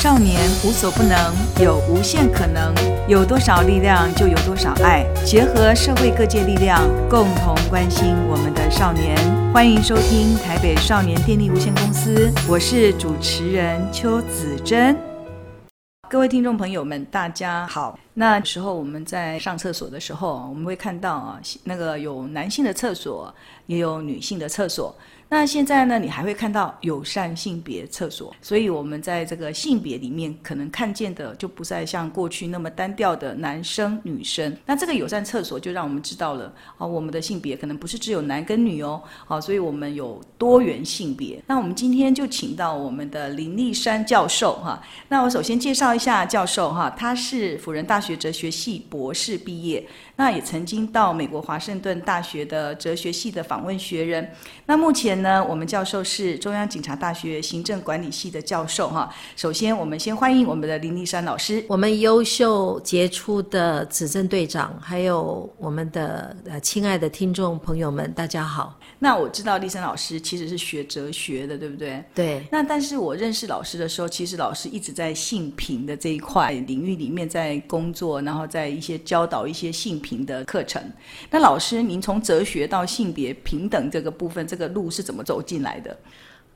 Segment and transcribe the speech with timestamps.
[0.00, 2.72] 少年无所不能，有无限可能。
[3.08, 5.04] 有多少力量，就有多少爱。
[5.24, 9.16] 结合社会各界力量，共同关心我们的少年。
[9.52, 14.96] 欢迎收听台北少年电力无限公司，我是主持人邱子珍。
[16.08, 17.98] 各位听众朋友们，大家好。
[18.14, 23.34] 那时候我们在上厕所的时候，我们会看到啊，那个有男性的厕所，
[23.66, 24.94] 也有女性的厕所。
[25.30, 34.56] 那现在呢，你还会看到友善性别厕所，所以我们在这个性别里面，可能看见的就不再像过去那么单调的男生女生。
[34.64, 41.42] 那这个友善厕所就让我们知道了，啊，我们的性别可能不是只有男跟女哦，好，所以我们有多元性别。
[41.46, 44.82] 那我们今天就请到我们的林立珊教授哈。
[45.08, 49.86] 那我首先介绍一下教授哈，他是辅仁大学哲学系博士毕业。
[50.16, 54.28] 那也曾经到美国华盛顿大学的哲学系的访问学人。
[54.66, 59.12] 那目前呢，我们教授是中央警察大学行政管理系的教授哈。
[59.36, 61.64] 首先，我们先欢迎我们的林立山老师。
[61.68, 68.78] 我们优秀杰出的子珍队长，还有我们的呃亲爱的听众朋友们，大家好。
[68.98, 72.02] 那我知道立山老师其实是学哲学的，对不对？
[72.14, 72.42] 对。
[72.50, 80.82] 那但是我认识老师的时候，其实老师一直在性平的这一块领域里面在工作，然后在一些教导一些性平的课程。
[81.30, 85.96] 那老师，您从哲学到性别平等这个部分，这个路是怎么走进来的？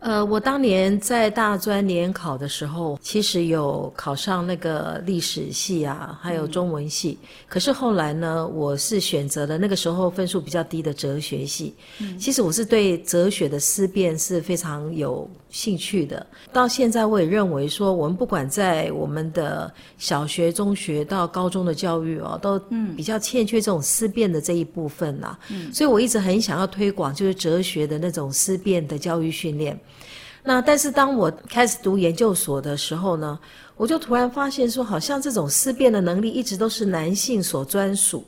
[0.03, 7.17] 呃，我当年在大专联考的时候，其实有考上那个历史系啊，还有中文系。
[7.23, 11.73] 嗯、可是后来呢，我是选择了那个时候分数比较低的哲学系。
[12.01, 16.27] 嗯、其实我是对哲学的思辨是非常有兴趣的。
[16.53, 22.61] 到现在，我也认为说，我们不管在我们的小学、中学到高中的教育哦，都
[22.97, 25.39] 比较欠缺这种思辨的这一部分呐、啊。
[25.51, 29.79] 嗯、所以我一直很想要推广，就是哲学的那种思辨的教育训练。
[30.43, 33.39] 那但是当我开始读研究所的时候呢，
[33.77, 38.25] 我就突然发现说，好像这种思辨的能力一直都是男性所专属，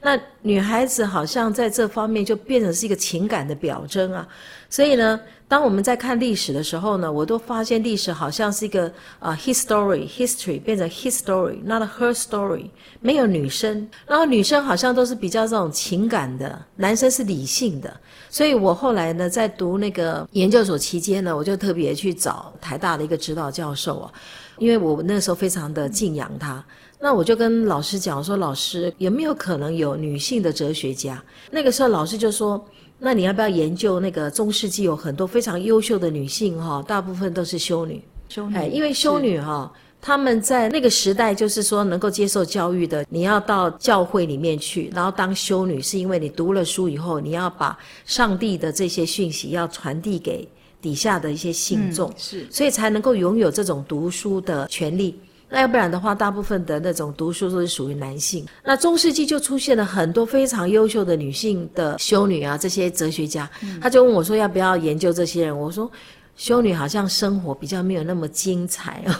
[0.00, 4.26] 那女孩子好像在这方面就变成是一个情感的表征啊。
[4.68, 5.20] 所以呢，
[5.52, 12.70] 当我们在看历史的时候呢，我都发现历史好像是一个啊、，history history 变成 his story，not her story，
[13.02, 17.94] 没有女生，然后女生好像都是比较这种情感的，男生是理性的。
[18.30, 24.12] 所以我后来呢，在读那个研究所期间呢，我就特别去找台大的一个指导教授啊，
[24.56, 26.64] 因为我那时候非常的敬仰他。
[26.98, 31.22] 那我就跟老师讲说，老师有没有可能有女性的哲学家？
[31.50, 32.64] 那个时候老师就说，
[33.04, 38.00] 那你要不要研究那个中世纪有很多非常优秀的女性哈，大部分都是修女。
[38.28, 39.70] 修女，哎，因为修女哈。
[40.00, 50.48] 她们在那个时代，就是说能够接受教育的，你要到教会里面去，然后当修女，是因为你读了书以后，你要把上帝的这些讯息要传递给
[50.80, 55.18] 底下的一些信众，嗯、是，所以才能够拥有这种读书的权利。
[55.52, 58.46] 那要不然的话，大部分的那种读书都是属于男性。
[58.64, 65.90] 那中世纪就出现了很多非常优秀的女性的修女啊，这些哲学家，嗯、他就问我说要不要研究这些人，我说。
[66.34, 69.12] 修女好像生活比较没有那么精彩哦，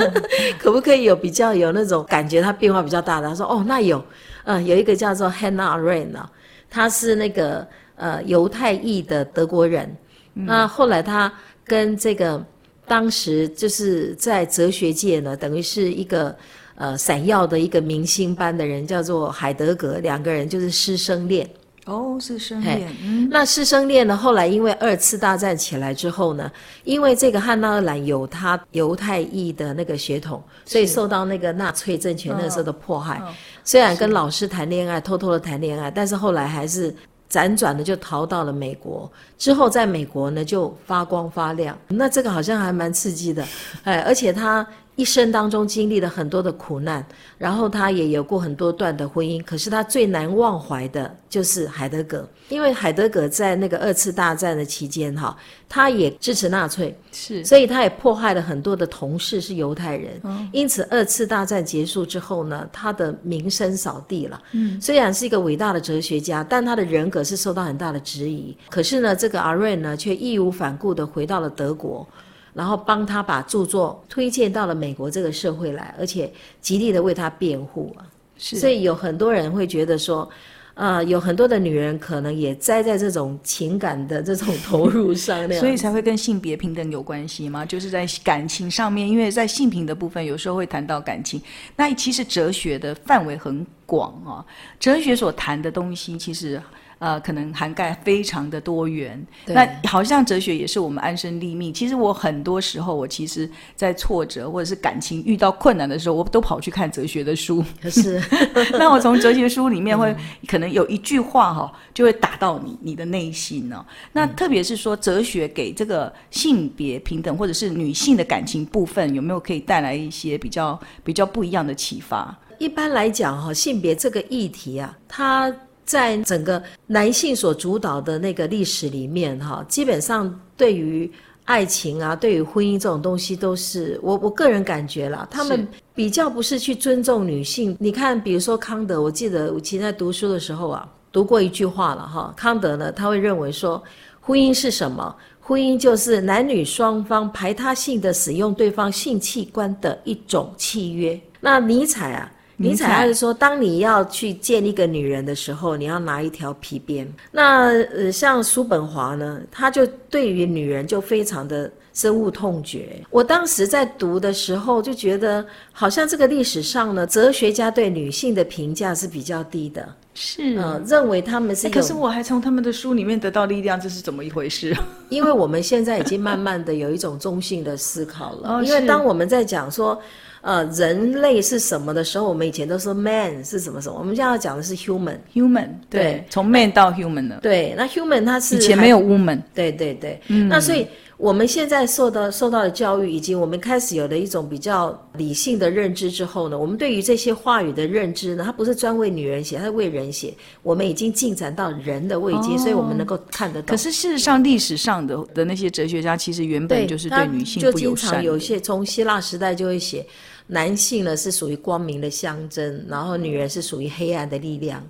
[0.58, 2.40] 可不可以有比较有那种感觉？
[2.40, 3.28] 她变化比较大的。
[3.28, 4.02] 他说：“哦，那有，
[4.44, 6.28] 呃，有一个叫做 Hannah Arendt 啊，
[6.70, 9.94] 她是那个呃犹太裔的德国人。
[10.36, 11.30] 嗯、那后来她
[11.66, 12.42] 跟这个
[12.86, 16.34] 当时就是在哲学界呢，等于是一个
[16.74, 21.48] 呃闪耀的一个明星般的人，叫做海德格，两个人就是师生恋。”
[21.86, 22.90] 哦，师生恋。
[23.02, 24.16] 嗯，那师生恋呢？
[24.16, 26.50] 后来因为二次大战起来之后呢，
[26.84, 33.20] 因为这个汉娜·阿兰有他犹太裔的那个血统，所以受到那个纳粹政权那时候的迫害。
[33.64, 36.94] 虽然跟老师谈恋爱，偷偷的谈恋爱，但是后来还是
[37.30, 39.10] 辗转的就逃到了美国。
[39.36, 41.76] 之后在美国呢就发光发亮。
[41.88, 43.44] 那这个好像还蛮刺激的，
[43.82, 44.66] 哎，而且他。
[44.96, 47.04] 一生当中经历了很多的苦难，
[47.36, 55.36] 然后他也有过很多段的婚姻，可是他最难忘怀的就是海德格，因为海德格在那个二次大战的期间，哈，
[55.68, 72.06] 他也支持纳粹，是，所以他也迫害了很多的同事是犹太人，嗯，因此二次大战结束之后呢，他的名声扫地了，嗯，虽然是一个伟大的哲学家，但他的人格是受到很大的质疑，可是呢，这个阿瑞呢却义无反顾地回到了德国。
[72.54, 78.06] 然后帮他把著作推荐到了美国这个社会来，而且极力的为他辩护啊。
[78.38, 80.28] 是，所以有很多人会觉得说，
[80.74, 87.66] 呃，有很多的女人可能也栽在这种情感的这种投入上， 所以才会跟性别平等有关系吗？
[87.66, 91.42] 就是在感情上面，因为在性平的部分，有时候会谈到感情。
[91.76, 94.44] 那其实哲学的范围很广啊，
[94.80, 96.62] 哲学所谈的东西其实。
[97.04, 99.22] 呃，可能涵盖非常的多元。
[99.44, 101.70] 那好像哲学也是我们安身立命。
[101.70, 103.46] 其实我很多时候，我其实，
[103.76, 107.62] 在挫折或者是感情遇到困难的时候，我都跑去看哲学的书。
[107.82, 108.18] 可 是，
[108.80, 110.16] 那我从哲学书里面会、嗯、
[110.46, 113.84] 可能有一句话哈，就会打到你你的内心呢、哦。
[114.10, 122.34] 那特别是说，哲学给这个性别平等或者是女性的感情部分，有没有可以带来一些比较比较不一样的启发？
[122.58, 125.54] 一般来讲哈，性别这个议题啊，它
[125.84, 131.10] 在整个男性所主导的那个历史里面哈，基本上对于
[131.44, 137.76] 爱情啊，对于婚姻这种东西，都是我我个人感觉啦，他们比较不是去尊重女性。
[137.78, 142.32] 你看，比如说康德，我记得我以前在读书的时候啊，读过一句话了哈。
[142.34, 143.82] 康德呢，他会认为说，
[144.20, 145.14] 婚姻是什么？
[145.40, 151.20] 婚姻就是男女双方排他性的使用对方性器官的一种契约。
[151.40, 152.32] 那尼采啊。
[152.56, 157.06] 尼采还是说，当你要去见一个女人的时候，你要拿一条皮鞭。
[157.32, 163.04] 那呃，像叔本华呢，他就对于女人就非常的深恶痛绝。
[163.10, 171.68] 我当时在读的时候就觉得，好像这个历史上呢，哲学家对女性的评价是比较低的，是，呃，认为他们是。
[171.68, 174.76] 可是我还从他们的书里面得到力量，这是怎么一回事？
[175.08, 178.54] 因为我们现在已经慢慢的有一种中性的思考了。
[178.58, 180.00] 哦，因为当我们在讲说。
[180.44, 187.38] 呃，人类是什么的时候，我们以前都说 man 是什么什么，我们现在要讲的是 human，human，对，从 man 到 human 了。
[187.40, 190.86] 对，那 human 它是以前没有 woman，对对对，嗯，那所以
[191.16, 200.34] 我们现在受到受到的教育，以及我们开始有了一种比较理性的认知之后呢，我们对于这些话语的认知呢，它不是专为女人写，它是为人写。
[200.62, 203.70] 我们已经进展到人的位阶，哦，所以我们能够看得到。
[203.70, 207.96] 可是事实上，历史上的的那些哲学家，其实原本就是对女性不友善。
[207.96, 210.04] 就经常有些从希腊时代就会写。
[210.46, 214.82] 男性呢是属于光明的象征，然后女人是属于黑暗的力量。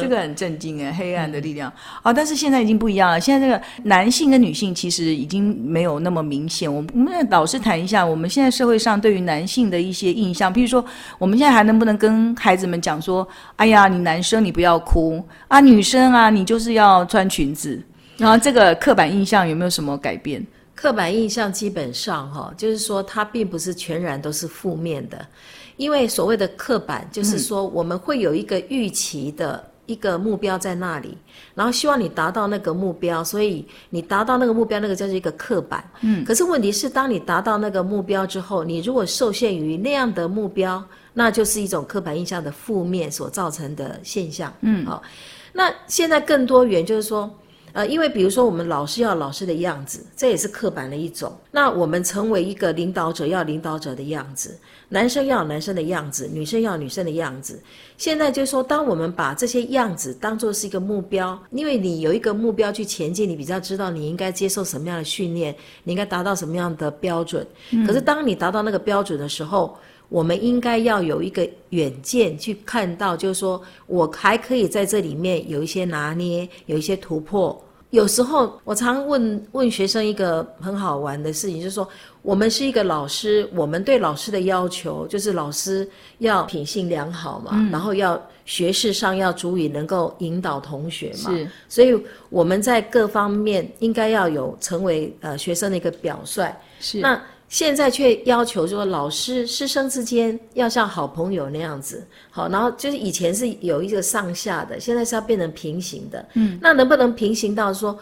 [0.00, 2.12] 这个很震惊哎，黑暗的力量啊、哦！
[2.14, 6.74] 但是现在已经不一样了，现在这个男性跟女性其实已经没有那么明显。
[6.74, 10.82] 我们我们老师谈一下，我们现在社会上对于男性的一些印象，比如说
[11.18, 17.78] 我们现在还能不能跟孩子们讲说：“哎呀，你男生你不要哭啊，女生啊你就是要穿裙子。”
[18.16, 20.42] 然后这个刻板印象有没有什么改变？
[20.82, 25.24] 刻板印象基本上哈，就是说它并不是全然都是负面的，
[25.76, 31.16] 因为所谓的刻板，就是说我们会有一个预期的一个目标在那里，
[31.54, 35.88] 然后希望你达到那个目标，所以你达到那个目标，那个叫做一个刻板。
[36.00, 44.52] 嗯，可是问题是，当你达到那个目标之后，你如果受限于那样的目标，那就是一种刻板印象的负面所造成的现象。
[44.62, 45.00] 嗯，好，
[45.52, 47.32] 那现在更多元就是说。
[47.72, 51.32] 呃，因为比如说我们老师要老师的样子，这也是刻板的一种。
[51.50, 54.58] 那我们成为一个领导者要领导者的样子，
[54.88, 57.60] 男生要有男生的样子，女生要有女生的样子。
[57.96, 65.54] 现在就是说，当我们把这些样子当做是一个目标，因为你有一个目标去前进，你比较知道你应该接受什么样的训练，
[65.84, 67.46] 你应该达到什么样的标准。
[67.70, 67.86] 嗯。
[67.86, 69.76] 可是当你达到那个标准的时候，
[70.12, 77.58] 我们应该要有一个远见去看到，就是说我还可以在这里面有一些拿捏，有一些突破。
[77.88, 81.88] 有时候我常问问学生一个很好玩的事情，就是说
[82.20, 85.88] 我们是一个老师，我们对老师的要求就是老师
[86.18, 91.98] 要品性良好嘛，嗯、然后要学识上要足以能够引导同学嘛，是，所以
[92.28, 96.46] 我们在各方面应该要有成为呃学生的一个表率。
[96.80, 97.18] 是那。
[97.52, 106.26] 现在却要求说，老师师生之间要像好朋友那样子，好，然后就是以前是有一个上下的，现在是要变成平行的。
[106.32, 107.94] 嗯，那能不能平行到说，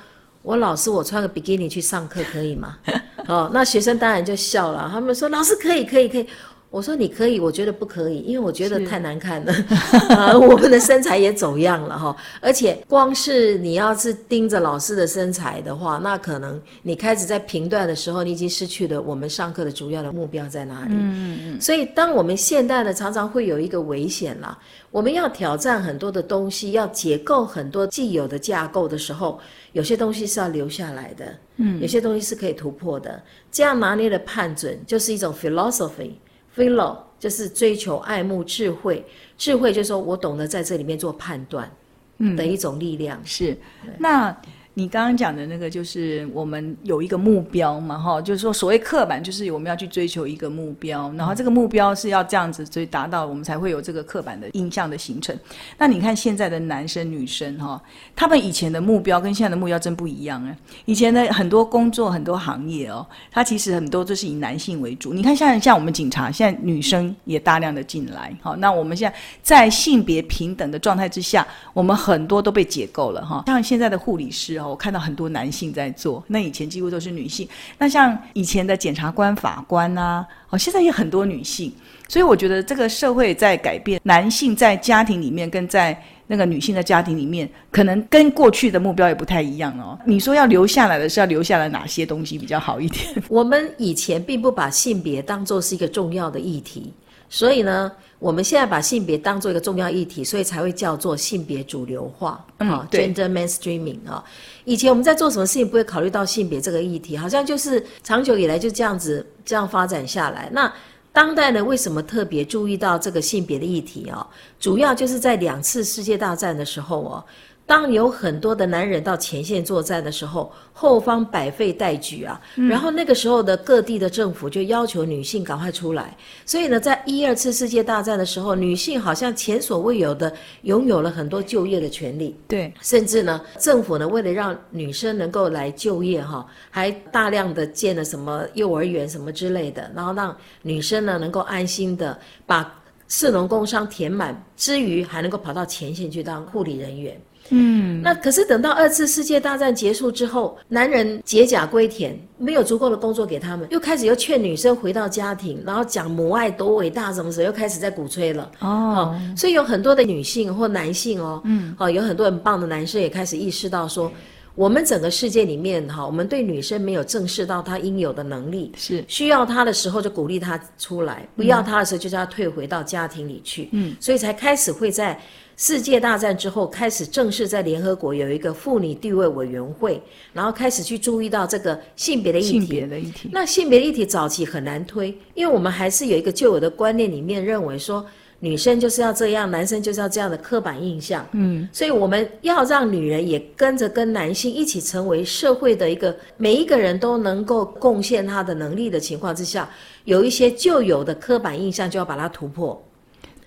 [0.43, 2.79] 我老师我穿个比基尼去上课可以吗？
[3.27, 6.25] 哦，那学生当然就笑了，他们说老师可以，可以，可以。
[6.71, 9.53] 我说你可以，我觉得不可以，因为我觉得太难看了。
[10.15, 20.95] 啊，我们的身材也走样了哈，而且光是你要是盯着老师的身材的话，那可能你开始在评断的时候，你已经失去了我们上课的主要的目标在哪里。
[20.95, 21.61] 嗯嗯。
[21.61, 24.57] 所以，当我们现代的常常会有一个危险啦，
[24.93, 29.41] 我们要挑战很多的东西，要解构很多既有的架构的时候，
[29.73, 33.21] 有些东西是要留下来的，嗯，有些东西是可以突破的。
[33.51, 36.13] 这样拿捏的判准，就是一种 philosophy。
[36.57, 39.05] Philo 就是追求、爱慕、智慧，
[39.37, 41.71] 智慧就是说我懂得在这里面做判断，
[42.19, 43.21] 嗯，的一种力量。
[43.25, 43.57] 是，
[43.99, 44.37] 那。
[44.81, 55.39] 你刚刚讲的那个，就是我们有一个目标嘛，哈，就是说所谓刻板，就是我们要去追求一个目标，然后这个目标是要这样子，所以达到我们才会有这个刻板的印象的形成。
[55.77, 57.79] 那你看现在的男生女生哈，
[58.17, 60.57] 他们以前的目标跟现在的目标真不一样哎。
[60.87, 65.13] 以前的很多工作、很多行业哦，它其实很多都是以男性为主。
[65.13, 73.45] 你看像像我们警察，现在女生也大量的进来，好，那我们现在在性别平等的状态之下，我们很多都被解构了哈。
[73.47, 77.49] 像现在的护理师哦，我看到很多男性在做，那以前几乎都是女性。
[77.77, 81.73] 那像以前的检察官、法官啊，哦，现在也很多女性。
[82.09, 85.97] 所以我觉得这个社会在改变，男性在家庭里面跟在
[86.27, 89.99] 那个女性的家庭里面，可能跟过去的目标也不太一样哦。
[90.05, 93.05] 你说要留下来的是要留下来哪些东西比较好一点？
[93.29, 96.93] 我们以前并不把性别当作是一个重要的议题，
[97.33, 104.23] 所以呢，我们现在把性别当做一个重要议题，所以才会叫做性别主流化，嗯，对，gender mainstreaming 啊。
[104.65, 110.51] 以前我们在做什么事情不会考虑到性别这个议题，好像就是长久以来就这样子这样发展下来。
[110.53, 110.71] 那
[111.13, 114.27] 当代呢，为什么特别注意到这个性别的议题哦？
[114.59, 117.25] 主要就是在两次世界大战的时候哦。
[117.71, 122.41] 当有很多的男人到前线作战的时候，后方百废待举啊。
[122.57, 126.17] 嗯、然后那个时候的各地的政府就要求女性赶快出来。
[126.45, 132.35] 所以呢，在一二次世界大战的时候，女性好像前所未有的拥有了很多就业的权利。
[132.49, 142.80] 对，甚至呢，政府呢为了让女生能够来就业哈，还大量的建了什么幼儿园什么之类的，然后让女生呢能够安心的把
[143.11, 147.21] 士农工商填满之余，还能够跑到前线去当护理人员。
[147.53, 158.49] 嗯，那可是等到二次世界大战结束之后，男人解甲归田，没有足够的工作给他们，又开始又劝女生回到家庭，然后讲母爱多伟大，什么时候又开始在鼓吹了。
[158.61, 164.13] 哦，哦，所以有很多的女性或男性哦，嗯，哦，有很多很棒的男生也开始意识到说，
[164.55, 175.19] 我们整个世界里面哈，我们对女生没有正视到她应有的能力，是需要她的时候就鼓励她出来，不要她的时候就叫她退回到家庭里去，嗯，所以才开始会在。
[175.57, 180.01] 世界大战之后，开始正式在联合国有一个妇女地位委员会，
[180.33, 182.61] 然后开始去注意到这个性别的议题。
[182.61, 183.29] 性别的议题。
[183.31, 188.03] 那性别的议题早期很难推，因为我们还是有一个旧有的观念里面认为说，
[188.41, 191.27] 女生就是要这样，男生就是要这样的刻板印象。
[191.33, 199.69] 嗯，所以我们要让女人也跟着跟男性一起成为社会的一个每一个人都能够贡献他的能力的情况之下，
[200.05, 202.83] 有一些旧有的刻板印象就要把它突破。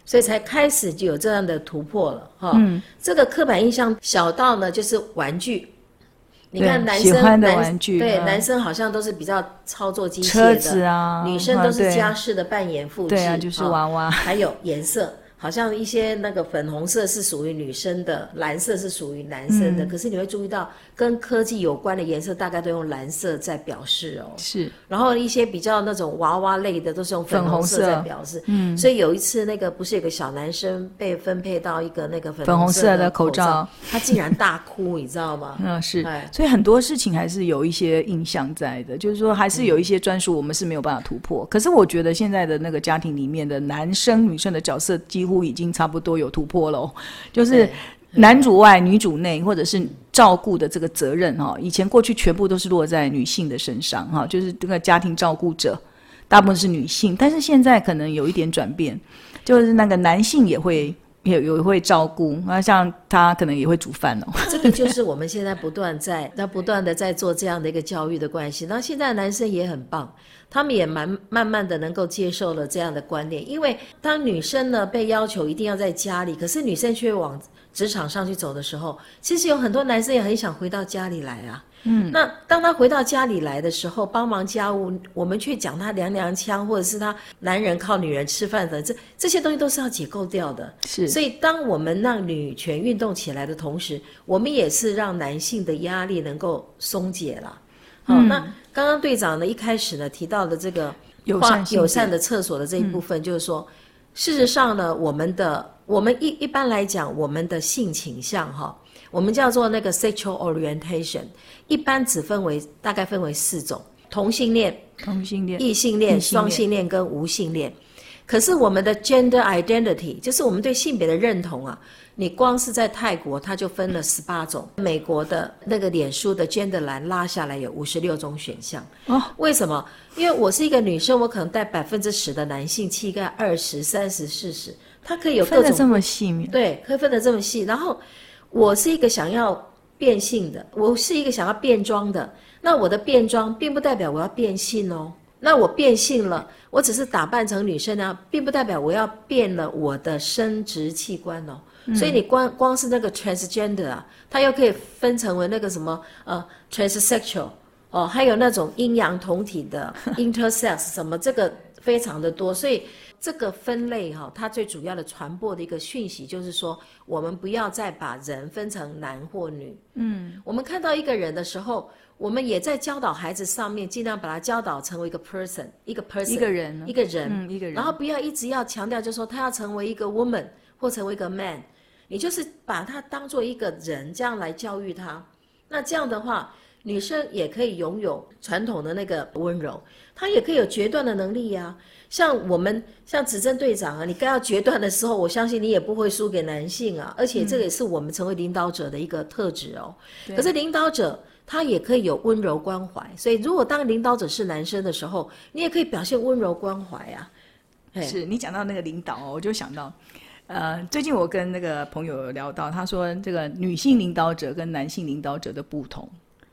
[0.06, 2.82] 所以才开始就有这样的突破了，哈、嗯。
[3.02, 5.73] 这个刻板印象小到呢，就是玩具。
[6.54, 15.12] 你看男生喜欢的玩具，对、嗯、男生好像都是比较操作机械的，车子啊，女生都是家事的扮演复制，对啊，就是娃娃，还有颜色。
[15.36, 19.84] 好像一些那个粉红色是属于女生的，蓝色是属于男生的。
[19.84, 24.32] 嗯、可是你会注意到，跟科技有关的颜色大概都用蓝色在表示哦。
[24.38, 24.72] 是。
[24.88, 28.42] 然后一些比较那种娃娃类的都是用粉红色在表示。
[28.48, 28.78] 嗯。
[28.78, 35.58] 所以有一次那个不是有个小男生被分配到一个那个粉红色的口罩，口罩他竟然大哭，你知道吗？
[35.64, 36.04] 嗯，是。
[36.32, 41.44] 所以很多事情还是有一些印象在的，就是说还是有一些专属，我们是没有办法突破。
[41.44, 45.44] 嗯、可是我觉得现在的那个家庭里面的男生女生的角色几乎。
[45.44, 46.90] 已经差不多有突破了，
[47.34, 47.68] 就是
[48.16, 51.58] 男主外女主内，或者是照顾的这个责任哈。
[51.60, 55.80] 以前过去全部都是落在女性的身上哈，就是这个家庭照顾者
[56.28, 59.00] 大部分是女性，但是现在可能有一点转变，
[59.44, 60.94] 就是那个男性也会
[61.24, 64.34] 也也会照顾，那像他可能也会煮饭哦。
[64.50, 68.66] 这个就是我们现在不断在 那不断的在做这样的一个教育的关系。
[68.68, 70.14] 那现在男生也很棒。
[70.50, 77.42] 他们也蛮慢慢的能够接受了这样的观念，因为当女生呢被要求一定要在家里，可是女生却往
[77.74, 81.64] 职场上去走的时候，其实有很多男生也很想回到家里来啊。
[81.86, 90.74] 嗯，那当他回到家里来的时候，帮忙家务，我们却讲他娘娘腔，或者是他男人靠女人吃饭的，这这些东西都是要解构掉的。
[90.86, 97.60] 是，所以当我们让女权运动起来的同时，我们也是让男性的压力能够松解了。
[98.06, 98.40] 好，嗯、那
[98.72, 100.94] 刚刚队长呢一开始呢提到的这个
[101.26, 103.74] 友善友善的厕所的这一部分，就是说，嗯、
[104.14, 108.76] 事实上呢，我们的我们一一般来讲，我们的性倾向哈，
[109.12, 111.24] 我们叫做那个 sexual orientation，
[111.68, 117.74] 一般只分为大概分为四种：同性恋、同性恋、异性恋、双性恋跟无性恋。
[118.26, 121.78] 可是我们的 gender identity，就是我们对性别的认同啊。
[122.16, 124.68] 你光是在泰国，它就分了十八种。
[124.76, 128.86] 美国的那个脸书的 gender 栏拉下来有五十六种选项。
[129.08, 129.84] 哦，为什么？
[130.16, 135.64] 因为我是一个女生，我可能带百分之十的男性气概，二十、三十、四十，它可以有各种。
[135.64, 136.48] 分得这么细。
[136.52, 137.62] 对，可以分得这么细。
[137.62, 138.00] 然后
[138.52, 139.60] 我是一个想要
[139.98, 142.32] 变性的，我是一个想要变装的。
[142.62, 145.12] 那我的变装并不代表我要变性哦。
[145.40, 151.60] 那我变性了，我只是打扮成女生呢，并不代表我要变了我的生殖器官哦。
[151.86, 157.50] 嗯、所以你光光是那个 transgender 啊，它又可以分成为那个什么呃 transsexual
[157.92, 162.54] 哦，还有那种阴阳同体的 intersex 什么，这个非常的多。
[162.54, 162.84] 所以
[163.20, 169.78] 这个分类哈、哦，它最主要的传播的一个讯息就是说，我们不要再把人分成男或女。
[169.94, 171.90] 嗯，我们看到一个人的时候。
[172.16, 177.74] 我们也在教导孩子上面，尽量把他教导成为一个 person，一个 person，一个人，一个人，嗯，一个人。
[177.74, 180.46] 然后不要一直要强调，就是说他要成为一个 woman
[180.78, 181.62] 或成为一个 man，
[182.14, 185.26] 你就是把他当做一个人这样来教育他。
[185.68, 186.54] 那这样的话，
[186.84, 189.82] 女生也可以拥有传统的那个温柔，
[190.14, 191.78] 她也可以有决断的能力呀、啊。
[192.12, 197.16] 像我们像指针队长啊，你该要决断的时候，我相信你也不会输给男性啊。
[197.18, 199.96] 而且这个也是我们成为领导者的一个特质哦。
[200.30, 201.20] 嗯、可是领导者。
[201.46, 207.30] 他也可以有温柔关怀，所以如果当领导者是男生的时候，你也可以表现温柔关怀啊。
[208.02, 209.92] 是你讲到那个领导哦，我就想到，
[210.48, 216.08] 呃，最近我跟那个朋友聊到，他说这个女性领导者跟男性领导者的不同。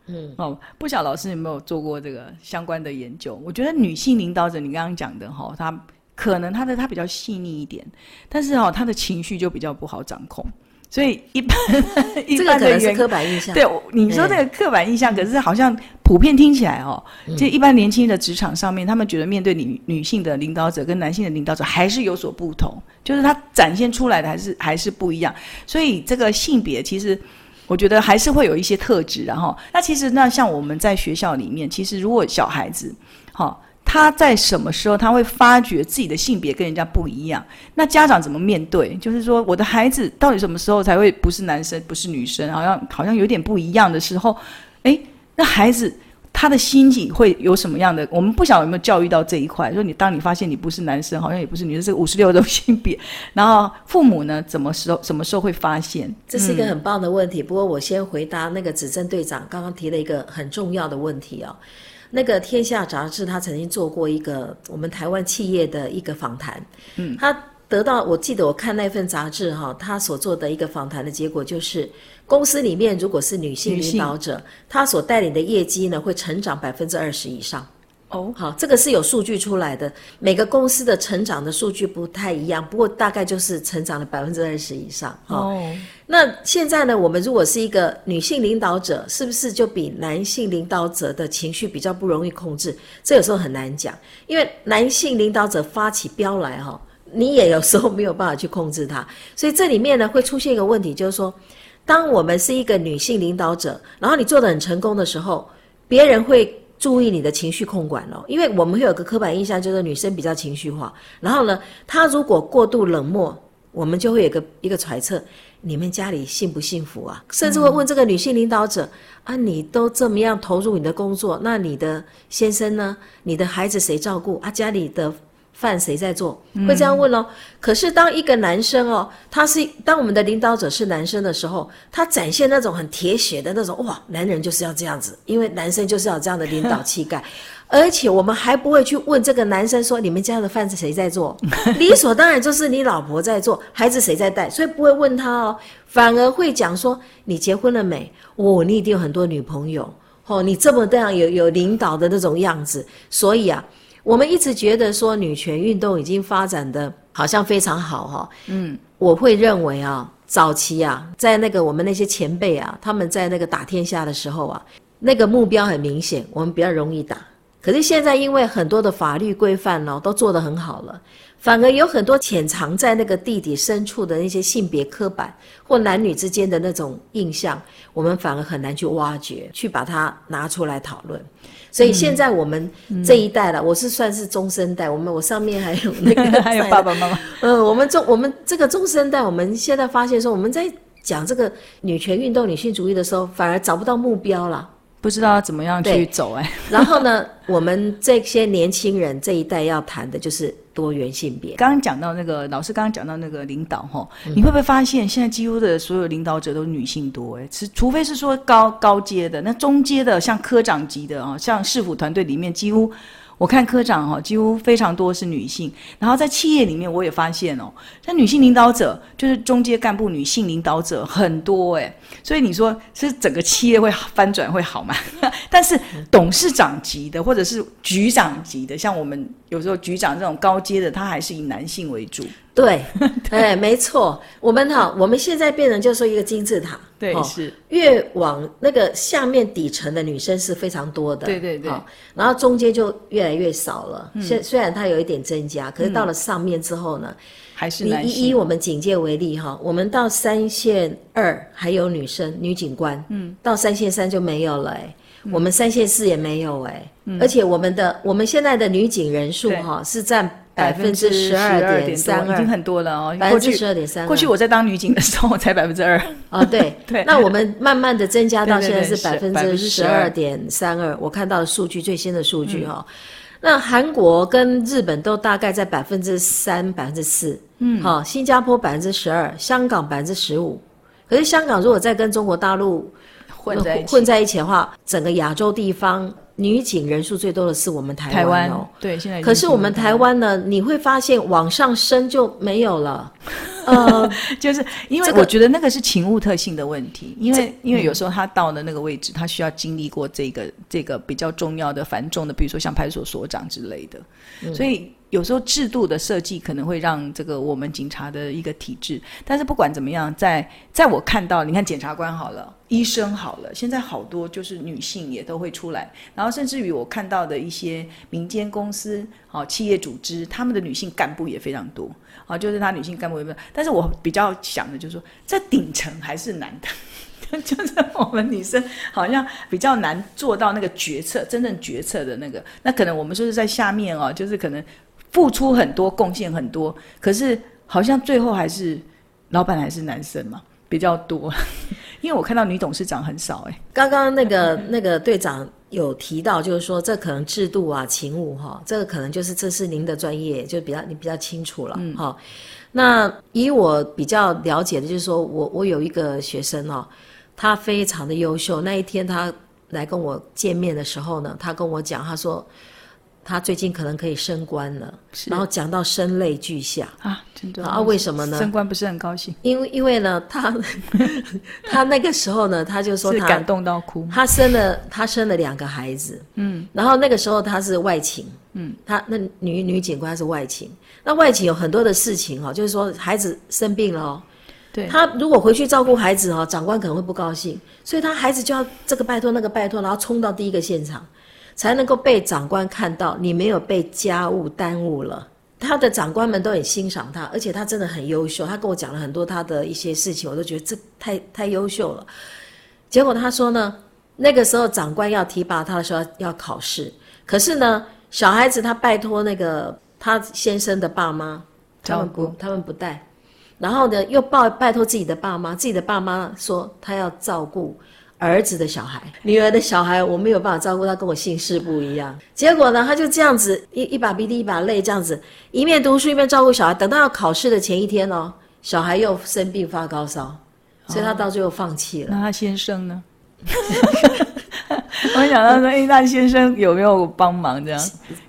[0.06, 3.34] 嗯，哦，不晓老师有没有做过这个相关的研究？
[3.44, 7.86] 我觉得女性领导者，你刚刚讲的哈、哦，她可能她的她比较细腻一点，
[8.28, 10.44] 但是哦，她的情绪就比较不好掌控。
[10.90, 11.56] 所以一般，
[12.26, 13.54] 一般的人，这个可能是刻板印象。
[13.54, 17.00] 对，你说这个刻板印象，可是好像普遍听起来哦，
[17.38, 25.32] 就一般年轻的职场上面，他们觉得面对女女性的领导者跟男性的领导者还是有所不同，就是他展现出来的还是还是不一样。
[25.64, 27.16] 所以这个性别其实，
[27.68, 32.92] 我觉得还是会有一些特质，然后那其实那像我们在学校里面，其实如果小孩子，
[33.32, 33.62] 好。
[33.84, 37.44] 他在什么时候他会发觉自己的性别跟人家不一样？
[37.74, 38.94] 那家长怎么面对？
[38.96, 42.52] 就是说，我的孩子到底什么时候才会不是男生，不是女生？
[42.52, 44.36] 好像好像有点不一样的时候，
[44.84, 44.96] 哎，
[45.34, 45.92] 那孩子
[46.32, 48.06] 他的心情会有什么样的？
[48.12, 49.72] 我们不晓得有没有教育到这一块。
[49.74, 52.96] 说你当你发现你不是男生，好像也不是女生，这个五十六种性别，
[53.34, 56.14] 然后父母呢，怎么时候什么时候会发现？
[56.28, 57.42] 这是一个很棒的问题。
[57.42, 61.56] 嗯、不过我先回答那个指针队长刚刚提了一个很重要的问题啊、哦。
[62.10, 66.60] 那个《天下》杂志，他曾经做过一个我们台湾企业的一个访谈。
[66.96, 67.32] 嗯，他
[67.68, 71.88] 得到，我记得我看那份杂志哈，他所做的一个访谈的结果就是，
[72.26, 77.64] 公司里面如果是女性领导者，她所带领的业绩呢会成长百分之二十以上。
[78.10, 79.90] 哦，好，这个是有数据出来的。
[80.18, 85.16] 每个公司的成长的数据不太一样，不过大概就是成长了百分之二十以上。
[85.28, 85.56] 哦，
[86.06, 92.76] 那现在呢，我们如果是一个女性领导者，是不是就比男性领导者的情绪比较不容易控制？
[93.04, 96.80] 这有时候很难讲，因为男性领导者发起飙来哈，
[97.12, 99.06] 你也有时候没有办法去控制他。
[99.36, 101.32] 所以这里面呢会出现一个问题，就是说，
[101.86, 105.48] 当我们是一个女性领导者，然后你做得很成功的时候，
[105.86, 106.59] 别人会。
[106.80, 110.92] 注意你的情绪控管哦，因为我们会有个刻板印象，就是女生比较情绪化。
[111.20, 113.36] 然后呢，她如果过度冷漠，
[113.70, 115.22] 我们就会有个一个揣测，
[115.60, 117.22] 你们家里幸不幸福啊？
[117.30, 118.88] 甚至会问这个女性领导者、
[119.24, 122.96] 啊，你都这么样投入你的工作，那你的先生呢？
[123.22, 124.50] 你的孩子谁照顾啊？
[124.50, 125.12] 家里的。
[125.60, 126.40] 饭谁在做？
[126.66, 127.18] 会这样问哦。
[127.28, 137.22] 嗯、可是当一个男生哦，他是当我们的领导者是男生的时候，他展现那种很铁血的那种哇，男人就是要这样子，因为男生就是要这样的领导气概。
[137.68, 141.36] 而且我们还不会去问这个男生说，你们家的饭是谁在做？
[141.78, 148.10] 理所当然就是你老婆在做，孩子谁在带，所以不会问他哦，反而会讲说，你结婚了没？
[148.36, 149.88] 哦，你一定有很多女朋友
[150.26, 153.62] 哦，你这么这样有有领导的那种样子，所以啊。
[154.02, 164.62] 我们一直觉得说女权运动已经发展的好像非常好哈，嗯，我会认为啊，早期啊，在那个我们那些前辈啊，他们在那个打天下的时候啊，
[164.98, 167.16] 那个目标很明显，我们比较容易打。
[167.62, 171.00] 可是现在因为很多的法律规范呢，都做得很好了。
[171.40, 177.60] 反而有很多潜藏在那个地底深处的那些性别刻板或男女之间的那种印象，
[177.94, 181.20] 我们反而很难去挖掘，去把它拿出来讨论。
[181.72, 182.70] 所以现在我们
[183.04, 187.18] 这一代了，嗯、我是算是中生代，我们我上面还有那个 还有爸爸妈妈。
[187.40, 190.70] 嗯，我们中我们这个中生代，我们现在发现说，我们在
[191.02, 191.50] 讲这个
[191.80, 194.68] 女权运动、女性主义的时候，反而找不到目标了。
[195.00, 201.56] 不知道要怎么样去走哎，然后呢，我们这些年轻人这一代要谈的就是多元性别。
[201.56, 207.48] 刚刚讲到那个老师，刚刚讲到那个领导哈，你会不会发现现在几乎的所有领导者都是女性多哎？
[207.50, 212.90] 是除非是说高高阶的，那中阶的像科长级的啊，像市府团队里面几乎。
[213.40, 215.72] 我看科长哈，几乎非常多是女性。
[215.98, 217.72] 然后在企业里面，我也发现哦，
[218.04, 221.90] 像女性领导者，就是中阶干部女性领导者很多哎。
[222.22, 224.94] 所以你说是整个企业会翻转会好吗？
[225.48, 232.22] 但是董事长级的或者是局长级的，像我们有时候局长这种高阶的，他还是以男性为主。
[232.52, 232.84] 对，
[233.30, 237.52] 哎，没错，我们哈，我们现在变成就是说一个金字塔，对，是。
[237.68, 241.70] 越往那个下面底层的女生是非常多的，对对对，
[242.14, 244.12] 然后中间就越来越少了。
[244.20, 247.14] 虽虽然它有一点增加，可是到了上面之后呢，
[247.54, 254.94] 还是你以以我们警界为例哈，我们到三线二还有女生女警官，嗯，到三线三就没有了，哎，
[255.32, 260.39] 我们三线四也没有，哎，而且我们的我们现在的女警人数哈是占。
[260.60, 263.16] 百分之十二点三二，已经很多了哦。
[263.18, 266.00] 百分之十二点三二，过去我在当女警的时候才百分之二。
[266.28, 267.02] 哦，对 对。
[267.04, 270.96] 那我们慢慢的增加到现在是百分之十二点三二。
[271.00, 272.84] 我看到的数据最新的数据哈，
[273.40, 277.40] 那韩国跟日本都大概在百分之三、百分之四。
[277.58, 280.60] 嗯，好，新加坡百分之十二，香港百分之十五。
[281.08, 282.92] 可是香港如果再跟中国大陆
[283.36, 286.12] 混在混在一起的话，整个亚洲地方。
[286.40, 289.20] 女警人数最多的是我们台湾哦，对，现在。
[289.20, 293.12] 可是我们台湾呢，你会发现往上升就没有了，
[293.66, 304.90] 呃，就是因为我觉得那个是勤务特性的问题，因为因为有时候他到了那个位置，他需要经历过这个这个比较重要的繁重的，比如说像派出所所长之类的，所以。
[305.10, 321.90] 有时候制度的设计可能会让这个我们警察的一个体制，但是不管怎么样，在在我看到，你看检察官好了，医生好了，现在好多就是女性也都会出来，然后甚至于我看到的一些民间公司、好企业组织，他们的女性干部也非常多，
[322.26, 334.64] 啊，就是他女性干部也没有，但是我比较想的就是说，在顶层还是男的， 就是我们女生好像比较难做到那个决策，真正决策的那个，那可能我们说是在下面哦，就是可能。
[335.12, 338.80] 付出很多，贡献很多，可是好像最后还是
[339.30, 341.32] 老板还是男生嘛比较多，
[342.00, 343.60] 因为我看到女董事长很少哎。
[343.72, 352.16] 刚刚那个那个队长有提到，就是说这可能制度啊、勤务哈，这个可能就是这是您的专业，就比较你比较清楚了哈。
[352.16, 352.24] 嗯、
[352.70, 356.86] 那以我比较了解的，就是说我我有一个学生哦，
[357.36, 358.60] 他非常的优秀。
[358.60, 359.32] 那一天他
[359.70, 362.46] 来跟我见面的时候呢，他跟我讲，他说。
[363.30, 364.92] 他最近可能可以升官了，
[365.26, 366.88] 然后讲到声泪俱下。
[366.98, 367.64] 啊，真的。
[367.64, 367.80] 啊？
[367.80, 368.36] 为什么呢？
[368.36, 370.52] 升官不是很高兴，因为因为呢，他
[371.70, 374.08] 他那个时候呢，他就说他感动到哭。
[374.10, 380.68] 他生了他生了两个孩子，嗯，然后那个时候他是外勤，嗯，他那女女警官是外勤，
[381.04, 384.22] 那外勤有很多的事情哈，就是说孩子生病了哦，
[384.72, 391.06] 对，他如果回去照顾孩子哈，长官可能会不高兴，所以他孩子就要这个拜托那个拜托，然后冲到第一个现场。
[391.60, 398.46] 才能够被长官看到你没有被家务耽误了，他的长官们都很欣赏他，而且他真的很优秀。
[398.46, 402.06] 他跟我讲了很多他的一些事情，我都觉得这太太优秀了。
[402.88, 403.76] 结果他说呢，
[404.16, 406.90] 那个时候长官要提拔他的时候要考试，
[407.26, 411.44] 可是呢，小孩子他拜托那个他先生的爸妈，
[411.82, 413.06] 他们不他们不带，
[413.58, 417.78] 然后呢又拜拜托自己的爸妈，自己的爸妈说他要照顾。
[418.20, 422.16] 儿子的小孩，女儿的小孩，我没有办法照顾他，跟我姓氏不一样。
[422.34, 426.74] 结果呢，他就这样子一一把鼻涕一把泪，这样子一面读书一面照顾小孩。
[426.74, 428.30] 等到要考试的前一天哦，
[428.60, 430.36] 小孩又生病发高烧，
[430.86, 432.10] 所以他到最后放弃了。
[432.10, 433.02] 那他先生呢？
[435.16, 437.64] 我想到说，哎，那先生有没有帮忙？
[437.64, 437.80] 这样，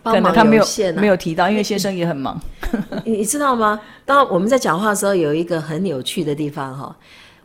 [0.06, 2.40] 可能他没有没有提到，因为 先生也很忙。
[3.04, 3.78] 你你知道吗？
[4.06, 6.96] 当我们在讲话的时候，有一个很有趣的地方哈。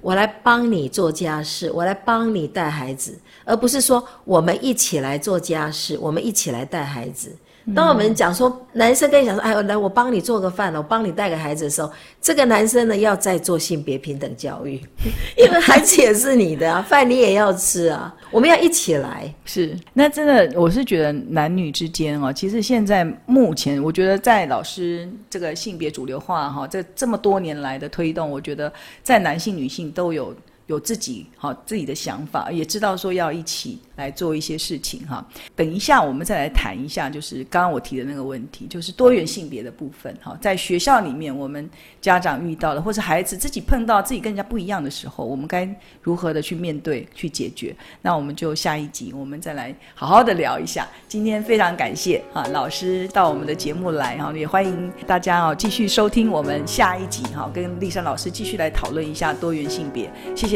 [0.01, 7.35] 我来帮你做家事，我来帮你带孩子，而不是说我们一起来做家事，我们一起来带孩子。
[7.75, 14.81] 当我们讲说男生跟你讲说，哎，来我帮你做个饭，我帮你带个孩子的时候，这个男生呢要再做性别平等教育，
[15.37, 19.35] 因为孩子也是你的啊， 饭你也要吃啊，我们要一起来。
[19.45, 30.35] 是，那真的我是觉得男女之间哦，其实现在目前我觉得在老师这个性别主流化哈，这这么多年来的推动，我觉得在男性女性都有。
[30.67, 35.25] 有自己好自己的想法，也知道说要一起来做一些事情哈。
[35.55, 40.37] 等一下我们再来谈一下，就是刚刚我提的那个问题，就是多元性别的部分哈。
[40.41, 45.69] 在学校里面，我们家长遇到了，或是孩子自己碰到自己跟人家不一样的时候，我们该
[46.03, 47.75] 如何的去面对、去解决？
[48.03, 50.89] 那我们就下一集我们再来好好的聊一下。
[51.07, 60.11] 今天非常感谢哈老师到我们的节目来哈，也欢迎大家哦继续收听我们下一集哈，跟丽珊老师继续来讨论一下多元性别。
[60.35, 60.56] 谢谢。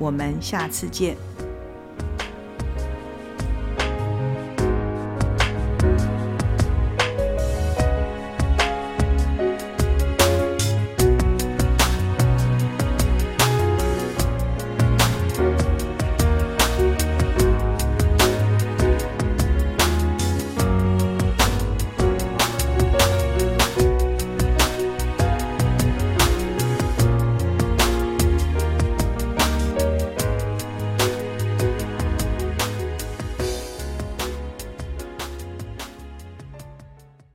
[0.00, 1.14] 我们下次见。